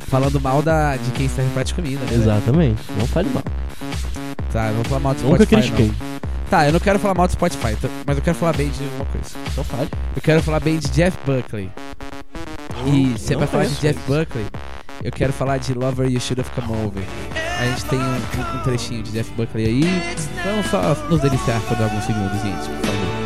[0.08, 2.06] Falando mal da, de quem serve prato de comida.
[2.06, 2.14] né?
[2.14, 2.82] Exatamente.
[2.98, 3.44] Não fale mal.
[4.52, 5.62] Tá, eu não vou falar mal do Nunca Spotify.
[5.72, 5.88] critiquei.
[5.88, 6.18] não.
[6.50, 9.06] Tá, eu não quero falar mal do Spotify, mas eu quero falar bem de uma
[9.06, 9.28] coisa.
[9.52, 9.90] Então fale.
[10.16, 11.70] Eu quero falar bem de Jeff Buckley.
[12.86, 14.08] E se é não pra falar de conheço Jeff isso.
[14.08, 14.46] Buckley,
[15.04, 17.04] eu quero falar de Lover You Should Have Come Over.
[17.60, 20.16] A gente tem um, um- um trechinho de Jeff Buckley aí.
[20.46, 23.17] Vamos só nos deliciar por alguns segundos, gente, por favor.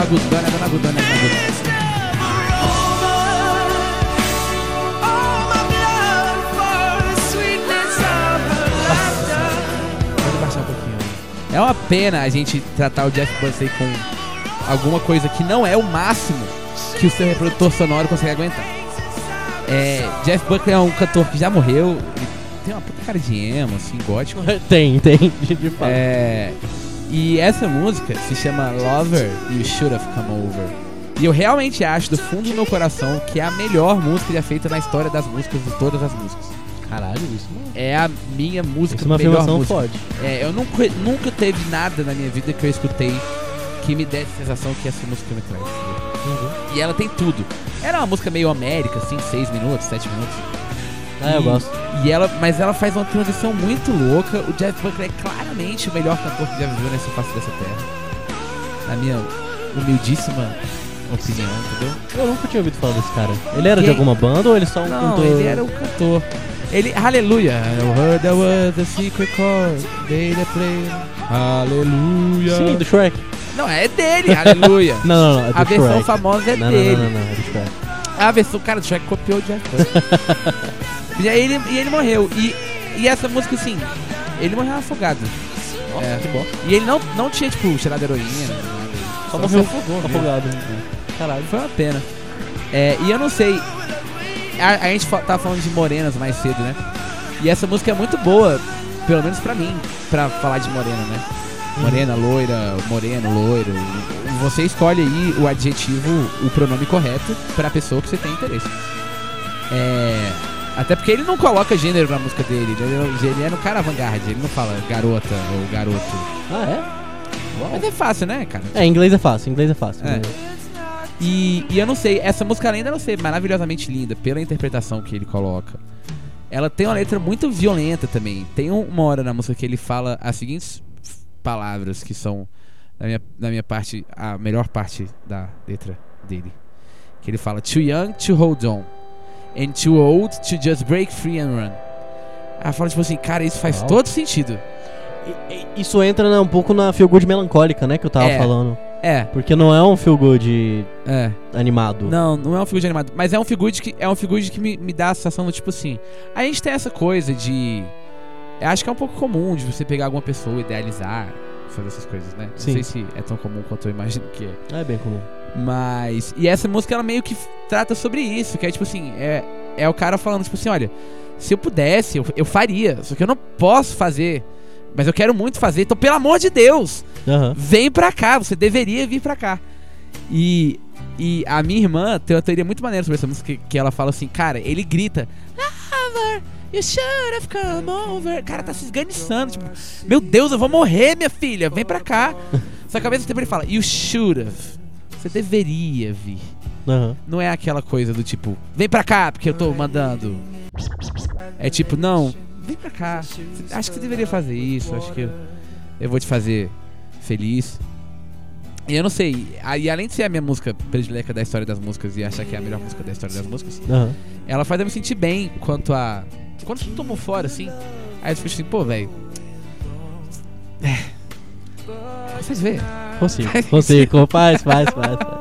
[0.00, 1.50] Her laughter.
[10.16, 10.98] Pode baixar um pouquinho.
[11.52, 15.76] É uma pena a gente tratar o Jeff Buckley com alguma coisa que não é
[15.76, 16.46] o máximo
[16.98, 18.64] que o seu reprodutor sonoro consegue aguentar.
[19.68, 22.26] É, Jeff Buckley é um cantor que já morreu, ele
[22.64, 24.42] tem uma puta cara de emo, assim, gótico.
[24.68, 25.18] Tem, tem.
[25.18, 25.90] De fato.
[25.90, 26.52] É,
[27.10, 30.68] e essa música se chama Lover You Should Have Come Over.
[31.20, 34.42] E eu realmente acho, do fundo do meu coração, que é a melhor música já
[34.42, 36.46] feita na história das músicas, de todas as músicas.
[36.88, 37.72] Caralho, isso não.
[37.74, 39.66] É a minha música, Isso é uma melhor música.
[39.66, 40.00] forte.
[40.22, 43.14] É, eu nunca, nunca teve nada na minha vida que eu escutei
[43.84, 45.62] que me desse a sensação que essa música me traz.
[45.62, 46.76] Uhum.
[46.76, 47.44] E ela tem tudo.
[47.82, 50.34] Era uma música meio América, assim, 6 minutos, 7 minutos.
[51.22, 51.70] Ah, eu gosto.
[52.04, 54.38] E ela, mas ela faz uma transição muito louca.
[54.48, 57.76] O Jeff Buckley é claramente o melhor cantor que já viveu nessa face dessa terra.
[58.88, 59.18] Na minha
[59.76, 60.48] humildíssima
[61.12, 61.94] opinião, entendeu?
[62.16, 63.32] Eu nunca tinha ouvido falar desse cara.
[63.56, 63.90] Ele era de Quem?
[63.96, 65.24] alguma banda ou ele só um Não, cantor?
[65.26, 66.22] ele era o cantor.
[66.72, 67.52] Ele, aleluia.
[67.60, 69.80] I heard there was a secret chord.
[70.08, 70.88] They that play.
[71.28, 72.56] Aleluia.
[72.56, 73.16] Sim, do Shrek.
[73.56, 74.94] Não, é dele, aleluia.
[75.04, 75.48] Não, não, não.
[75.48, 76.04] É do A versão Shrek.
[76.04, 76.96] famosa é não, dele.
[76.96, 77.28] Não, não, não, não.
[77.28, 77.70] É do Shrek.
[78.18, 80.02] A versão, cara, do Shrek copiou o Jeff Buckley.
[81.20, 82.28] e aí ele, e ele morreu.
[82.36, 82.54] E,
[82.96, 83.78] e essa música, assim,
[84.40, 85.18] ele morreu afogado.
[85.92, 86.18] Nossa, É.
[86.20, 86.46] que bom.
[86.66, 88.60] E ele não, não tinha, tipo, cheirado heroína, nada.
[89.30, 89.60] Só morreu
[90.04, 90.42] afogado.
[91.18, 91.44] Caralho.
[91.50, 92.02] Foi uma pena.
[92.72, 93.60] É, e eu não sei.
[94.60, 96.74] A, a gente tava falando de morenas mais cedo, né?
[97.42, 98.60] E essa música é muito boa,
[99.06, 99.74] pelo menos pra mim,
[100.10, 101.20] pra falar de morena, né?
[101.78, 103.72] Morena, loira, moreno, loiro.
[104.42, 108.66] Você escolhe aí o adjetivo, o pronome correto pra pessoa que você tem interesse.
[109.72, 110.32] É.
[110.76, 114.30] Até porque ele não coloca gênero na música dele, ele, ele é no cara avant-garde,
[114.30, 116.00] ele não fala garota ou garoto.
[116.50, 117.70] Ah, é?
[117.72, 118.64] Mas é fácil, né, cara?
[118.74, 120.06] É, inglês é fácil, inglês é fácil.
[120.06, 120.20] É.
[121.20, 125.14] E, e eu não sei, essa música além dela ser maravilhosamente linda pela interpretação que
[125.14, 125.78] ele coloca,
[126.50, 128.46] ela tem uma letra muito violenta também.
[128.56, 130.82] Tem um- uma hora na música que ele fala as seguintes
[131.42, 132.48] palavras que são,
[132.98, 136.50] na minha, na minha parte, a melhor parte da letra dele.
[137.20, 138.82] Que ele fala: Too young to hold on,
[139.56, 141.72] and too old to just break free and run.
[142.62, 144.58] Ela fala tipo assim, cara, isso faz todo sentido.
[145.76, 148.38] Isso entra né, um pouco na feel good melancólica, né, que eu tava É.
[148.38, 148.76] falando.
[149.02, 151.30] É, Porque não é um feel good é.
[151.54, 152.04] animado.
[152.04, 153.12] Não, não é um figure animado.
[153.14, 155.52] Mas é um figure que, é um figure que me, me dá a sensação do
[155.52, 155.98] tipo assim.
[156.34, 157.82] A gente tem essa coisa de.
[158.60, 161.28] Eu acho que é um pouco comum de você pegar alguma pessoa, idealizar,
[161.70, 162.50] fazer essas coisas, né?
[162.56, 162.74] Sim.
[162.74, 164.80] Não sei se é tão comum quanto eu imagino que é.
[164.80, 165.20] É bem comum.
[165.56, 166.34] Mas.
[166.36, 167.36] E essa música, ela meio que
[167.68, 169.44] trata sobre isso, que é tipo assim, é,
[169.76, 170.90] é o cara falando, tipo assim, olha,
[171.38, 172.98] se eu pudesse, eu, eu faria.
[173.02, 174.44] Só que eu não posso fazer.
[174.94, 177.54] Mas eu quero muito fazer, então, pelo amor de Deus, Aham.
[177.56, 179.60] vem pra cá, você deveria vir pra cá.
[180.28, 180.80] E,
[181.16, 183.92] e a minha irmã tem uma teoria muito maneira sobre essa música, que, que ela
[183.92, 185.28] fala assim, cara, ele grita,
[186.12, 188.42] Lover, you should have come over.
[188.42, 189.64] Cara, tá se esganiçando, tipo,
[190.06, 192.34] meu Deus, eu vou morrer, minha filha, vem pra cá.
[192.88, 194.79] Só que ao mesmo tempo ele fala, you should have.
[195.20, 196.38] Você deveria vir.
[196.88, 197.14] Aham.
[197.28, 200.34] Não é aquela coisa do tipo, vem pra cá, porque eu tô mandando.
[201.58, 203.18] É tipo, não, vem pra cá.
[203.18, 205.30] Acho que você deveria fazer isso, acho que eu,
[206.00, 206.70] eu vou te fazer
[207.20, 207.78] feliz.
[208.88, 211.78] E eu não sei, aí além de ser a minha música predileca da história das
[211.78, 214.14] músicas e achar que é a melhor música da história das músicas, Aham.
[214.48, 216.24] ela faz eu me sentir bem quanto a.
[216.64, 217.68] Quando tu tomou fora, assim,
[218.22, 219.10] aí eu fico assim, pô, velho.
[220.82, 221.10] É.
[222.40, 222.80] Vocês veem?
[223.20, 224.26] Consigo, consigo.
[224.28, 225.16] Faz, faz, faz.
[225.16, 225.40] faz.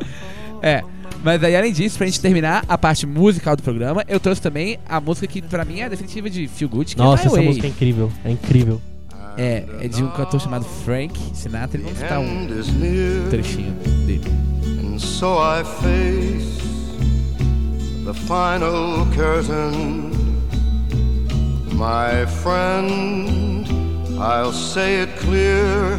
[0.62, 0.82] É.
[1.22, 4.78] Mas aí, além disso, pra gente terminar a parte musical do programa, eu trouxe também
[4.88, 7.36] a música que pra mim é a definitiva de Feel Good, que Nossa, é essa
[7.36, 7.46] Way.
[7.46, 8.10] música é incrível.
[8.24, 8.80] É incrível.
[9.36, 11.78] É, é de um cantor chamado Frank Sinatra.
[11.78, 12.46] E vamos citar um
[12.78, 13.72] near, trechinho
[14.06, 14.22] dele.
[14.80, 16.62] and so I face
[18.04, 20.12] the final curtain.
[21.74, 23.66] My friend,
[24.18, 25.98] I'll say it clear.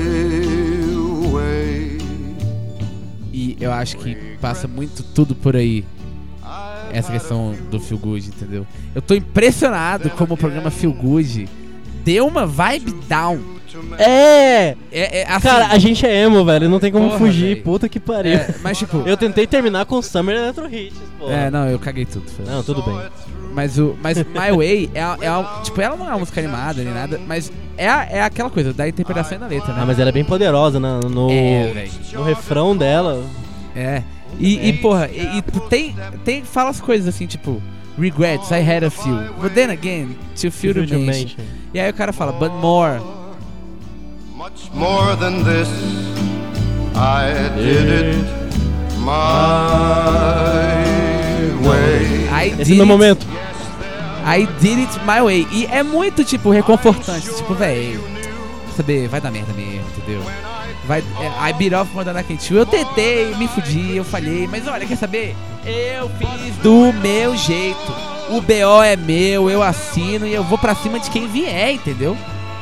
[3.61, 5.85] eu acho que passa muito tudo por aí.
[6.93, 8.67] Essa questão do Feel Good, entendeu?
[8.93, 11.47] Eu tô impressionado como o programa Feel Good
[12.03, 13.39] deu uma vibe down.
[13.97, 14.75] É!
[14.91, 16.67] É, é assim, Cara, a gente é emo, velho.
[16.67, 17.53] Não tem como Porra, fugir.
[17.53, 17.63] velho.
[17.63, 18.33] Puta que pariu.
[18.33, 19.03] é, mas tipo.
[19.05, 21.29] Eu tentei terminar com Summer Electro Hits, pô.
[21.31, 22.29] É, não, eu caguei tudo.
[22.29, 22.45] foi.
[22.45, 22.99] Não, tudo bem.
[23.53, 23.95] Mas o.
[24.01, 27.21] Mas My Way é, é a- tipo, ela não é uma música animada nem nada,
[27.25, 29.79] mas é, é aquela coisa da interpretação e da letra, né?
[29.81, 30.99] Ah, mas ela é bem poderosa né?
[31.09, 33.23] no, É, no refrão dela.
[33.75, 34.03] É.
[34.39, 36.43] E, e, porra, e, e tem, tem.
[36.43, 37.61] Fala as coisas assim, tipo.
[37.97, 39.15] Regrets, I had a few.
[39.41, 41.43] But then again, to feel the mention.
[41.73, 42.99] E aí o cara fala, but more.
[44.35, 45.69] Much more than this,
[46.95, 48.41] I did it
[48.97, 49.17] my
[51.67, 52.27] way.
[52.29, 53.25] I Esse did é o momento.
[54.25, 55.47] I did it my way.
[55.51, 57.33] E é muito, tipo, reconfortante.
[57.35, 57.99] Tipo, véi,
[58.67, 60.23] quer saber, vai dar merda mesmo, entendeu?
[60.91, 62.57] Vai, é, I beat off more than I can chew.
[62.57, 64.45] Eu tentei, me fudi, eu falhei.
[64.45, 65.37] Mas olha, quer saber?
[65.65, 67.95] Eu fiz do meu jeito.
[68.29, 72.17] O BO é meu, eu assino e eu vou pra cima de quem vier, entendeu?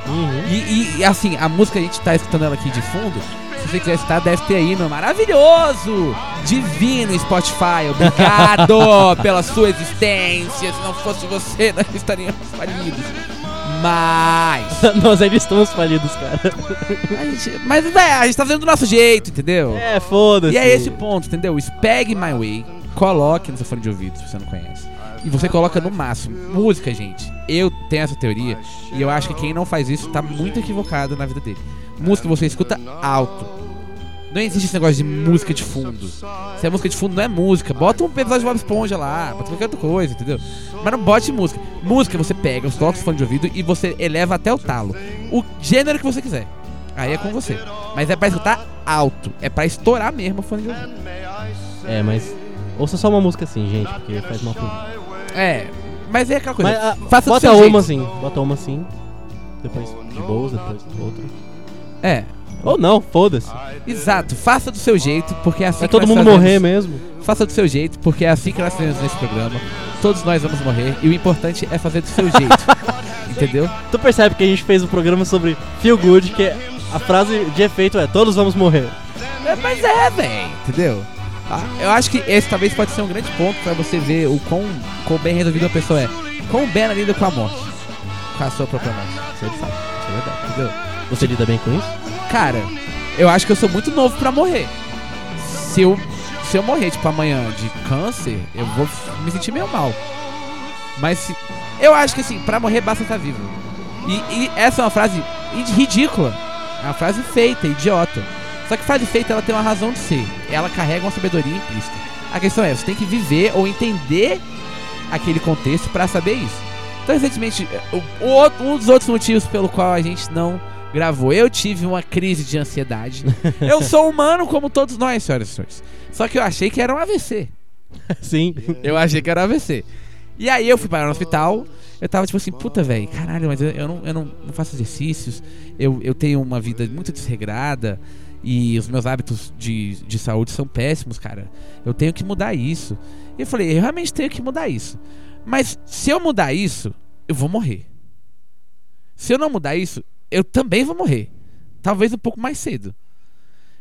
[0.05, 0.43] Uhum.
[0.47, 3.19] E, e- assim, a música a gente tá escutando ela aqui de fundo.
[3.63, 6.15] Se você quiser escutar, deve ter aí no maravilhoso,
[6.45, 7.89] divino Spotify.
[7.89, 8.77] Obrigado
[9.23, 10.71] pela sua existência.
[10.71, 13.03] Se não fosse você, nós estaríamos falidos.
[13.81, 14.81] Mas.
[15.01, 16.39] Nós ainda estamos falidos, cara.
[17.19, 19.75] A gente, mas é, a gente tá fazendo do nosso jeito, entendeu?
[19.77, 20.53] É, foda-se.
[20.53, 21.57] E é esse o ponto, entendeu?
[21.59, 22.65] Spag My Way,
[22.95, 24.87] coloque no seu fone de ouvido se você não conhece.
[25.23, 26.37] E você coloca no máximo.
[26.53, 27.31] Música, gente.
[27.47, 28.57] Eu tenho essa teoria
[28.93, 31.59] e eu acho que quem não faz isso tá muito equivocado na vida dele.
[31.99, 33.58] Música você escuta alto.
[34.31, 36.07] Não existe esse negócio de música de fundo.
[36.07, 37.73] Se é música de fundo, não é música.
[37.73, 40.39] Bota um episódio de Bob Esponja lá, bota qualquer outra coisa, entendeu?
[40.83, 41.59] Mas não bote música.
[41.81, 44.95] Música você pega, você coloca o fone de ouvido e você eleva até o talo.
[45.31, 46.47] O gênero que você quiser.
[46.95, 47.57] Aí é com você.
[47.95, 49.31] Mas é pra escutar alto.
[49.41, 50.93] É pra estourar mesmo o fone de ouvido.
[51.85, 52.35] É, mas.
[52.77, 54.65] Ouça só uma música assim, gente, porque faz mal pro.
[55.35, 55.67] É.
[56.11, 56.71] Mas é aquela coisa.
[56.71, 57.77] Mas, ah, faça bota uma jeito.
[57.77, 58.85] assim, bota uma assim.
[59.61, 61.23] Depois de boas, depois outra.
[62.01, 62.23] É.
[62.63, 63.49] Ou não, foda-se.
[63.87, 64.35] Exato.
[64.35, 66.39] Faça do seu jeito, porque é assim Vai que todo mundo fazemos.
[66.39, 66.99] morrer mesmo.
[67.21, 69.59] Faça do seu jeito, porque é assim que nós fazemos nesse programa.
[70.01, 70.95] Todos nós vamos morrer.
[71.01, 72.57] E o importante é fazer do seu jeito.
[73.29, 73.69] entendeu?
[73.91, 76.51] Tu percebe que a gente fez um programa sobre Feel Good, que
[76.93, 78.87] a frase de efeito é todos vamos morrer.
[79.45, 80.49] É, mas é, velho.
[80.67, 81.03] Entendeu?
[81.49, 84.39] Ah, eu acho que esse talvez pode ser um grande ponto pra você ver o
[84.47, 84.63] quão,
[85.05, 86.09] quão bem resolvida a pessoa é.
[86.51, 87.57] Quão bem ela lida com a morte.
[88.37, 89.11] Com a sua própria morte.
[89.41, 89.71] Ele sabe.
[89.71, 90.51] Isso é verdade.
[90.51, 90.71] Entendeu?
[91.09, 92.18] Você lida bem com isso?
[92.31, 92.61] Cara,
[93.17, 94.67] eu acho que eu sou muito novo pra morrer.
[95.73, 95.99] Se eu,
[96.49, 98.87] se eu morrer, tipo, amanhã de câncer, eu vou
[99.23, 99.93] me sentir meio mal.
[100.99, 101.35] Mas se,
[101.79, 103.39] eu acho que assim, pra morrer basta estar vivo.
[104.07, 105.23] E, e essa é uma frase
[105.55, 106.33] id- ridícula.
[106.81, 108.23] É uma frase feita, idiota.
[108.67, 110.25] Só que frase feita, ela tem uma razão de ser.
[110.51, 111.95] Ela carrega uma sabedoria implícita.
[112.33, 114.39] A questão é, você tem que viver ou entender
[115.11, 116.69] aquele contexto pra saber isso.
[117.03, 117.67] Então, recentemente,
[118.61, 120.61] um dos outros motivos pelo qual a gente não
[120.93, 123.23] gravou, eu tive uma crise de ansiedade.
[123.61, 125.83] eu sou humano como todos nós, senhoras e senhores.
[126.11, 127.49] Só que eu achei que era um AVC.
[128.21, 128.55] Sim.
[128.83, 129.83] Eu achei que era um AVC.
[130.37, 131.65] E aí eu fui parar no hospital.
[131.99, 134.75] Eu tava tipo assim, puta, velho, caralho, mas eu, eu, não, eu não, não faço
[134.75, 135.43] exercícios.
[135.77, 137.99] Eu, eu tenho uma vida muito desregrada.
[138.41, 141.51] E os meus hábitos de, de saúde são péssimos, cara.
[141.85, 142.97] Eu tenho que mudar isso.
[143.37, 144.97] E eu falei, eu realmente tenho que mudar isso.
[145.45, 146.93] Mas se eu mudar isso,
[147.27, 147.85] eu vou morrer.
[149.15, 151.31] Se eu não mudar isso, eu também vou morrer.
[151.81, 152.95] Talvez um pouco mais cedo.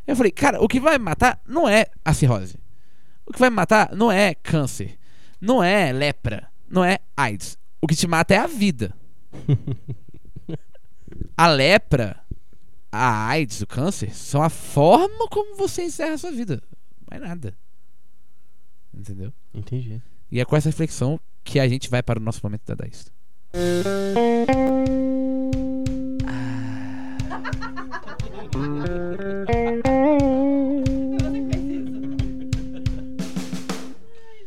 [0.07, 2.59] Eu falei, cara, o que vai me matar não é a cirrose.
[3.27, 4.99] O que vai me matar não é câncer.
[5.41, 6.49] Não é lepra.
[6.69, 7.59] Não é AIDS.
[7.81, 8.95] O que te mata é a vida.
[11.37, 12.21] a lepra,
[12.91, 16.63] a AIDS, o câncer, são a forma como você encerra a sua vida.
[17.11, 17.55] Mais nada.
[18.93, 19.33] Entendeu?
[19.55, 20.03] Entendi.
[20.31, 23.13] E é com essa reflexão que a gente vai para o nosso momento dadaísta.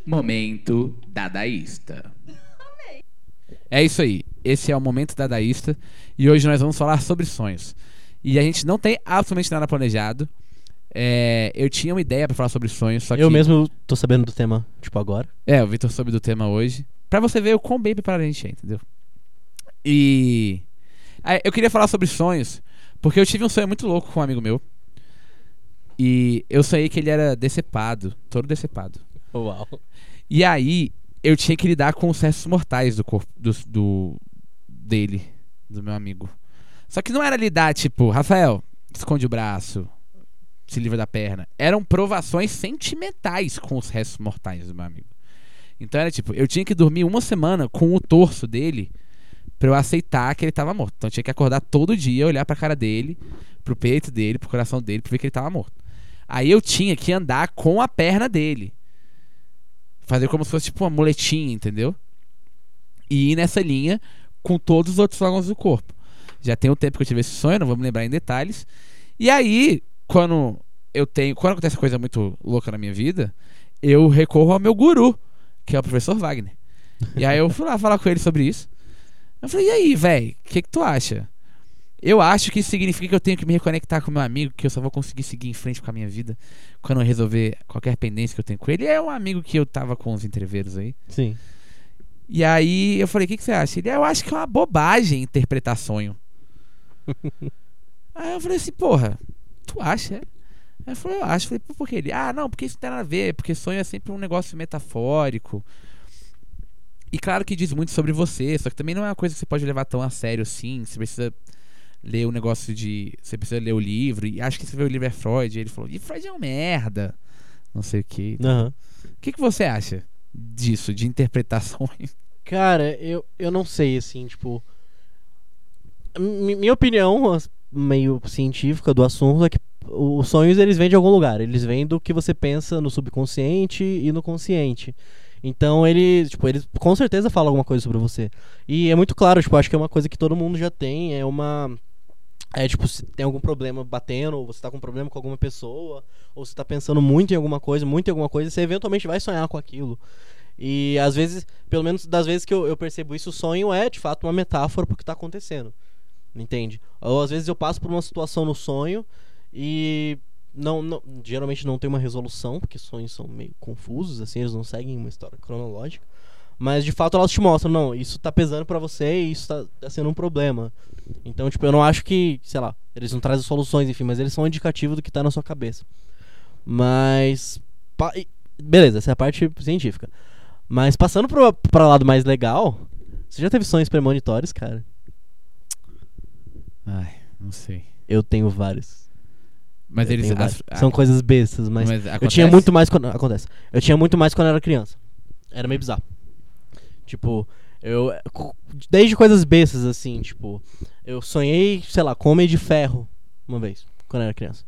[0.04, 2.12] Momento dadaísta.
[3.70, 4.22] É isso aí.
[4.44, 5.76] Esse é o momento dadaísta
[6.18, 7.74] e hoje nós vamos falar sobre sonhos.
[8.22, 10.28] E a gente não tem absolutamente nada planejado.
[10.94, 14.26] É, eu tinha uma ideia pra falar sobre sonhos, só que Eu mesmo tô sabendo
[14.26, 15.26] do tema, tipo, agora.
[15.46, 16.84] é, o Vitor soube do tema hoje.
[17.08, 18.78] Pra você ver o quão bem preparado a gente é, entendeu?
[19.84, 20.60] E.
[21.44, 22.62] eu queria falar sobre sonhos,
[23.02, 24.62] porque eu tive um sonho muito louco com um amigo meu.
[25.98, 29.00] E eu sonhei que ele era decepado, todo decepado.
[29.34, 29.68] Uau.
[30.28, 30.90] E aí,
[31.22, 34.16] eu tinha que lidar com os restos mortais do corpo do, do-
[34.66, 35.22] dele,
[35.68, 36.28] do meu amigo.
[36.88, 38.62] Só que não era lidar, tipo, Rafael,
[38.94, 39.86] esconde o braço,
[40.66, 41.46] se livra da perna.
[41.58, 45.06] Eram provações sentimentais com os restos mortais do meu amigo.
[45.78, 48.90] Então era tipo, eu tinha que dormir uma semana com o torso dele
[49.62, 50.94] pra eu aceitar que ele tava morto.
[50.98, 53.16] Então eu tinha que acordar todo dia, olhar pra cara dele,
[53.62, 55.80] pro peito dele, pro coração dele, pra ver que ele tava morto.
[56.26, 58.74] Aí eu tinha que andar com a perna dele.
[60.00, 61.94] Fazer como se fosse tipo uma muletinha, entendeu?
[63.08, 64.00] E ir nessa linha
[64.42, 65.94] com todos os outros órgãos do corpo.
[66.40, 68.66] Já tem um tempo que eu tive esse sonho, não vou me lembrar em detalhes.
[69.16, 70.58] E aí, quando
[70.92, 71.36] eu tenho.
[71.36, 73.32] Quando acontece coisa muito louca na minha vida,
[73.80, 75.16] eu recorro ao meu guru,
[75.64, 76.52] que é o professor Wagner.
[77.14, 78.71] E aí eu fui lá falar com ele sobre isso.
[79.42, 81.28] Eu falei, e aí, velho, o que, que tu acha?
[82.00, 84.66] Eu acho que isso significa que eu tenho que me reconectar com meu amigo, que
[84.66, 86.36] eu só vou conseguir seguir em frente com a minha vida
[86.80, 88.86] quando eu resolver qualquer pendência que eu tenho com ele.
[88.86, 90.94] É um amigo que eu tava com os entreveiros aí.
[91.08, 91.36] Sim.
[92.28, 93.78] E aí eu falei, o que, que você acha?
[93.78, 96.16] Ele, "Ah, eu acho que é uma bobagem interpretar sonho.
[98.14, 99.18] aí eu falei assim, porra,
[99.66, 100.16] tu acha?
[100.16, 100.22] é?"
[100.86, 101.46] Aí eu falei, eu acho.
[101.46, 102.10] Eu falei, "Pô, por que ele?
[102.12, 104.56] Ah, não, porque isso não tem nada a ver, porque sonho é sempre um negócio
[104.56, 105.64] metafórico.
[107.12, 109.38] E claro que diz muito sobre você, só que também não é uma coisa que
[109.38, 110.82] você pode levar tão a sério assim.
[110.84, 111.32] Você precisa
[112.02, 113.12] ler o negócio de.
[113.22, 114.26] Você precisa ler o livro.
[114.26, 115.56] E acho que você vê o livro é Freud.
[115.56, 117.14] E ele falou, e Freud é um merda.
[117.74, 118.38] Não sei o que.
[118.42, 118.72] Aham.
[119.04, 122.16] O que, que você acha disso, de interpretações?
[122.44, 124.62] Cara, eu, eu não sei, assim, tipo.
[126.18, 127.38] mi- Minha opinião,
[127.70, 131.40] meio científica do assunto, é que os sonhos eles vêm de algum lugar.
[131.40, 134.94] Eles vêm do que você pensa no subconsciente e no consciente.
[135.42, 138.30] Então ele, tipo, eles com certeza falam alguma coisa sobre você.
[138.66, 141.18] E é muito claro, tipo, acho que é uma coisa que todo mundo já tem,
[141.18, 141.70] é uma
[142.54, 145.38] é tipo, se tem algum problema batendo, ou você tá com um problema com alguma
[145.38, 149.06] pessoa, ou você tá pensando muito em alguma coisa, muito em alguma coisa, você eventualmente
[149.06, 149.98] vai sonhar com aquilo.
[150.58, 153.88] E às vezes, pelo menos das vezes que eu, eu percebo isso, o sonho é
[153.88, 155.72] de fato uma metáfora pro que tá acontecendo.
[156.34, 156.80] Entende?
[157.00, 159.04] Ou às vezes eu passo por uma situação no sonho
[159.52, 160.18] e
[160.54, 164.64] não, não- geralmente não tem uma resolução, porque sonhos são meio confusos, assim, eles não
[164.64, 166.06] seguem uma história cronológica.
[166.58, 169.64] Mas de fato elas te mostram, não, isso tá pesando pra você e isso tá,
[169.80, 170.72] tá sendo um problema.
[171.24, 174.32] Então, tipo, eu não acho que, sei lá, eles não trazem soluções, enfim, mas eles
[174.32, 175.84] são um indicativo do que tá na sua cabeça.
[176.64, 177.60] Mas.
[177.96, 178.12] pa-
[178.62, 180.08] Beleza, essa é a parte científica.
[180.68, 182.78] Mas passando pro, pra lado mais legal,
[183.28, 184.84] você já teve sonhos premonitórios, cara?
[186.86, 187.84] Ai, não sei.
[188.08, 189.01] Eu tenho vários.
[189.92, 190.30] Mas Eu eles.
[190.30, 190.62] as-.
[190.78, 191.88] São coisas bestas, mas.
[191.88, 193.06] mas Eu tinha muito mais quando.
[193.06, 193.46] Acontece.
[193.72, 194.96] Eu tinha muito mais quando eu era criança.
[195.50, 196.02] Era meio bizarro.
[197.04, 197.46] Tipo,
[197.82, 198.10] eu.
[198.90, 200.62] Desde coisas bestas, assim, tipo.
[201.04, 203.06] Eu sonhei, sei lá, com homem de ferro
[203.46, 204.64] uma vez, quando eu era criança.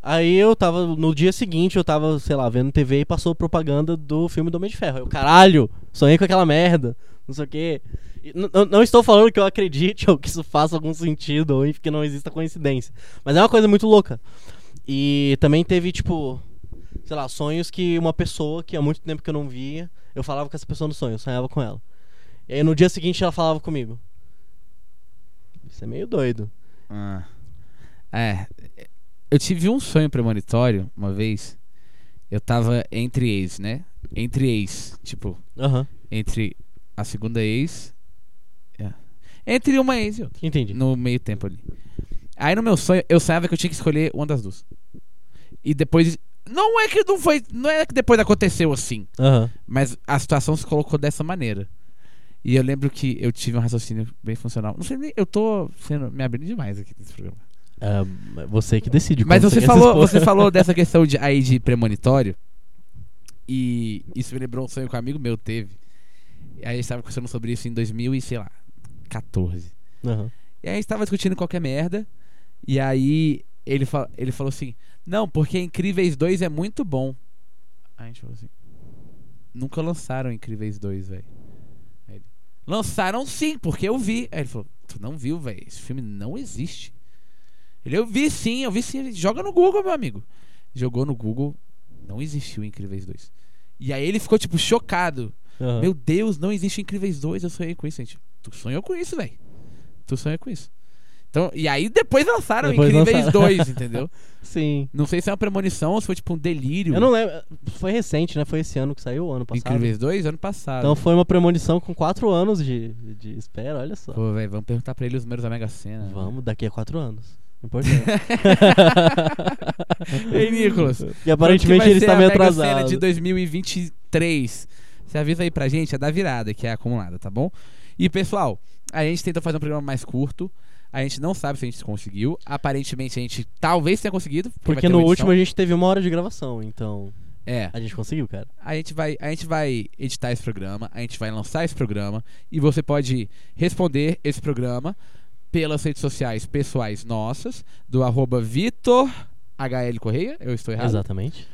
[0.00, 0.86] Aí eu tava.
[0.86, 4.56] No dia seguinte, eu tava, sei lá, vendo TV e passou propaganda do filme do
[4.56, 4.98] Homem de Ferro.
[4.98, 6.96] Eu, caralho, sonhei com aquela merda.
[7.26, 7.82] Não sei o quê.
[8.26, 11.50] E n- n- Não estou falando que eu acredite ou que isso faça algum sentido
[11.56, 12.92] ou que não exista coincidência.
[13.24, 14.20] Mas é uma coisa muito louca.
[14.86, 16.40] E também teve, tipo,
[17.04, 20.22] sei lá, sonhos que uma pessoa que há muito tempo que eu não via, eu
[20.22, 21.80] falava com essa pessoa no sonho, eu sonhava com ela.
[22.48, 23.98] E aí no dia seguinte ela falava comigo.
[25.68, 26.50] Isso é meio doido.
[26.88, 27.24] Ah.
[28.12, 28.46] É.
[29.30, 31.58] Eu tive um sonho premonitório uma vez.
[32.30, 33.84] Eu tava entre ex, né?
[34.14, 34.98] Entre ex.
[35.02, 35.36] Tipo,
[36.10, 36.56] entre
[36.96, 37.92] a segunda ex.
[39.46, 40.46] Entre uma ex e outra.
[40.46, 40.74] entendi.
[40.74, 41.58] No meio tempo ali.
[42.36, 44.64] Aí no meu sonho, eu sabia que eu tinha que escolher uma das duas.
[45.64, 46.18] E depois.
[46.48, 47.42] Não é que não foi.
[47.52, 49.06] Não é que depois aconteceu assim.
[49.18, 49.50] Aham.
[49.66, 51.68] Mas a situação se colocou dessa maneira.
[52.44, 54.74] E eu lembro que eu tive um raciocínio bem funcional.
[54.76, 55.12] Não sei nem.
[55.16, 57.38] Eu tô sendo, me abrindo demais aqui nesse programa.
[57.80, 58.04] Ah,
[58.48, 59.24] você que decide.
[59.24, 62.36] Mas você falou, você falou dessa questão de, aí de premonitório.
[63.48, 65.76] E isso me lembrou um sonho que um amigo meu teve.
[66.58, 68.50] E aí a gente tava conversando sobre isso em 2000 e, sei lá,
[69.06, 69.72] 14.
[70.04, 70.30] Aham.
[70.62, 72.06] E aí a gente tava discutindo qualquer merda.
[72.66, 73.86] E aí ele,
[74.16, 77.14] ele falou assim: Não, porque Incríveis 2 é muito bom.
[77.96, 78.48] Aí a gente falou assim:
[79.54, 81.24] Nunca lançaram Incríveis 2, velho.
[82.66, 84.28] Lançaram sim, porque eu vi.
[84.32, 85.62] Aí ele falou: Tu não viu, velho?
[85.66, 86.92] Esse filme não existe.
[87.84, 89.12] Ele, eu vi sim, eu vi sim.
[89.12, 90.22] Joga no Google, meu amigo.
[90.74, 91.54] Jogou no Google,
[92.06, 93.32] não existiu Incríveis 2.
[93.78, 95.32] E aí ele ficou, tipo, chocado.
[95.60, 95.80] Aham.
[95.80, 98.18] Meu Deus, não existe Incríveis 2, eu sonhei com isso, gente.
[98.50, 99.32] Tu sonhou com isso, velho.
[100.06, 100.70] Tu sonhou com isso.
[101.28, 103.46] Então, e aí depois lançaram Depois Incríveis lançaram.
[103.46, 104.10] 2, entendeu?
[104.40, 104.88] Sim.
[104.92, 106.94] Não sei se é uma premonição ou se foi tipo um delírio.
[106.94, 107.34] Eu não lembro.
[107.72, 108.44] Foi recente, né?
[108.46, 109.66] Foi esse ano que saiu, ano passado.
[109.66, 110.78] Incríveis 2, ano passado.
[110.78, 114.14] Então foi uma premonição com quatro anos de, de espera, olha só.
[114.14, 116.08] Pô, velho, vamos perguntar pra ele os números da Mega Sena.
[116.12, 117.38] Vamos, daqui a quatro anos.
[117.62, 118.00] Importante.
[120.32, 121.04] Ei, Nicolas.
[121.24, 122.88] e aparentemente ele está meio Mega Sena atrasado.
[122.88, 124.68] de 2023.
[125.06, 127.50] Você avisa aí pra gente, é da virada, que é acumulada, tá bom?
[127.98, 128.60] E pessoal,
[128.92, 130.50] a gente tenta fazer um programa mais curto.
[130.92, 132.38] A gente não sabe se a gente conseguiu.
[132.46, 134.50] Aparentemente a gente talvez tenha conseguido.
[134.62, 137.12] Porque ter no último a gente teve uma hora de gravação, então
[137.44, 137.70] É.
[137.72, 138.46] a gente conseguiu, cara.
[138.64, 142.24] A gente, vai, a gente vai editar esse programa, a gente vai lançar esse programa
[142.50, 144.96] e você pode responder esse programa
[145.50, 149.08] pelas redes sociais pessoais nossas, do arroba Vitor
[149.58, 150.86] HL Correia, eu estou errado?
[150.88, 151.46] Exatamente.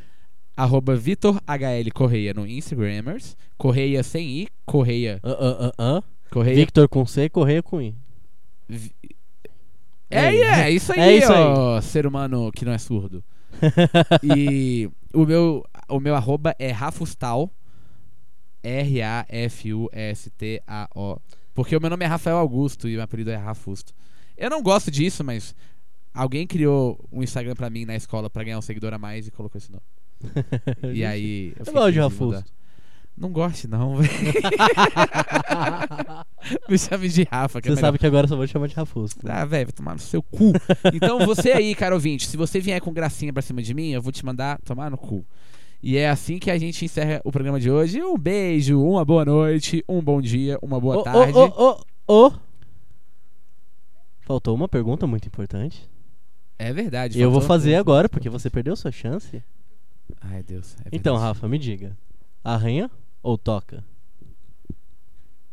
[0.57, 6.03] Arroba Vitor HL Correia no Instagramers, Correia sem I, Correia, Ah, ah, ah, ah.
[6.33, 6.57] Correia.
[6.57, 7.95] Victor com C, Correia com I.
[8.68, 8.93] Vi-
[10.11, 10.26] É,
[10.64, 11.39] é, isso aí, É isso aí.
[11.43, 13.22] ó, ser humano que não é surdo.
[14.37, 17.51] e o meu, o meu arroba é Rafustal.
[19.93, 21.18] R-A-F-U-S-T-A-O.
[21.55, 23.93] Porque o meu nome é Rafael Augusto e meu apelido é Rafusto.
[24.37, 25.55] Eu não gosto disso, mas
[26.14, 29.30] alguém criou um Instagram pra mim na escola pra ganhar um seguidor a mais e
[29.30, 29.83] colocou esse nome.
[30.95, 31.53] E aí.
[31.59, 32.45] Eu fiquei gosto de Rafusto.
[33.23, 34.11] Não goste, não, velho.
[36.68, 37.87] Me chame de Rafa, que é Você melhor.
[37.87, 39.20] sabe que agora só vou te chamar de Rafusto.
[39.31, 40.51] Ah, velho, vai tomar no seu cu.
[40.93, 44.03] Então você aí, cara ouvinte, se você vier com gracinha pra cima de mim, eu
[44.03, 45.25] vou te mandar tomar no cu.
[45.81, 48.03] E é assim que a gente encerra o programa de hoje.
[48.03, 51.39] Um beijo, uma boa noite, um bom dia, uma boa Ô, tarde.
[51.39, 52.33] ô, ô, ô, ô.
[54.23, 55.89] Faltou uma pergunta muito importante.
[56.59, 57.18] É verdade.
[57.18, 59.41] E eu vou fazer agora, porque você perdeu sua chance.
[60.20, 60.75] Ai, Deus.
[60.85, 61.16] é Então.
[61.16, 61.97] Rafa, me diga.
[62.43, 62.91] Arranha
[63.23, 63.87] ou toca?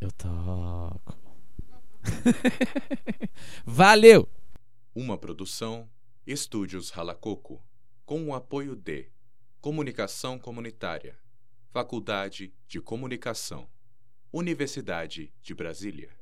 [0.01, 1.17] Eu toco.
[3.65, 4.27] Valeu!
[4.95, 5.89] Uma produção
[6.25, 7.61] Estúdios Ralacoco,
[8.05, 9.09] com o apoio de
[9.61, 11.17] Comunicação Comunitária,
[11.71, 13.69] Faculdade de Comunicação,
[14.31, 16.15] Universidade de Brasília.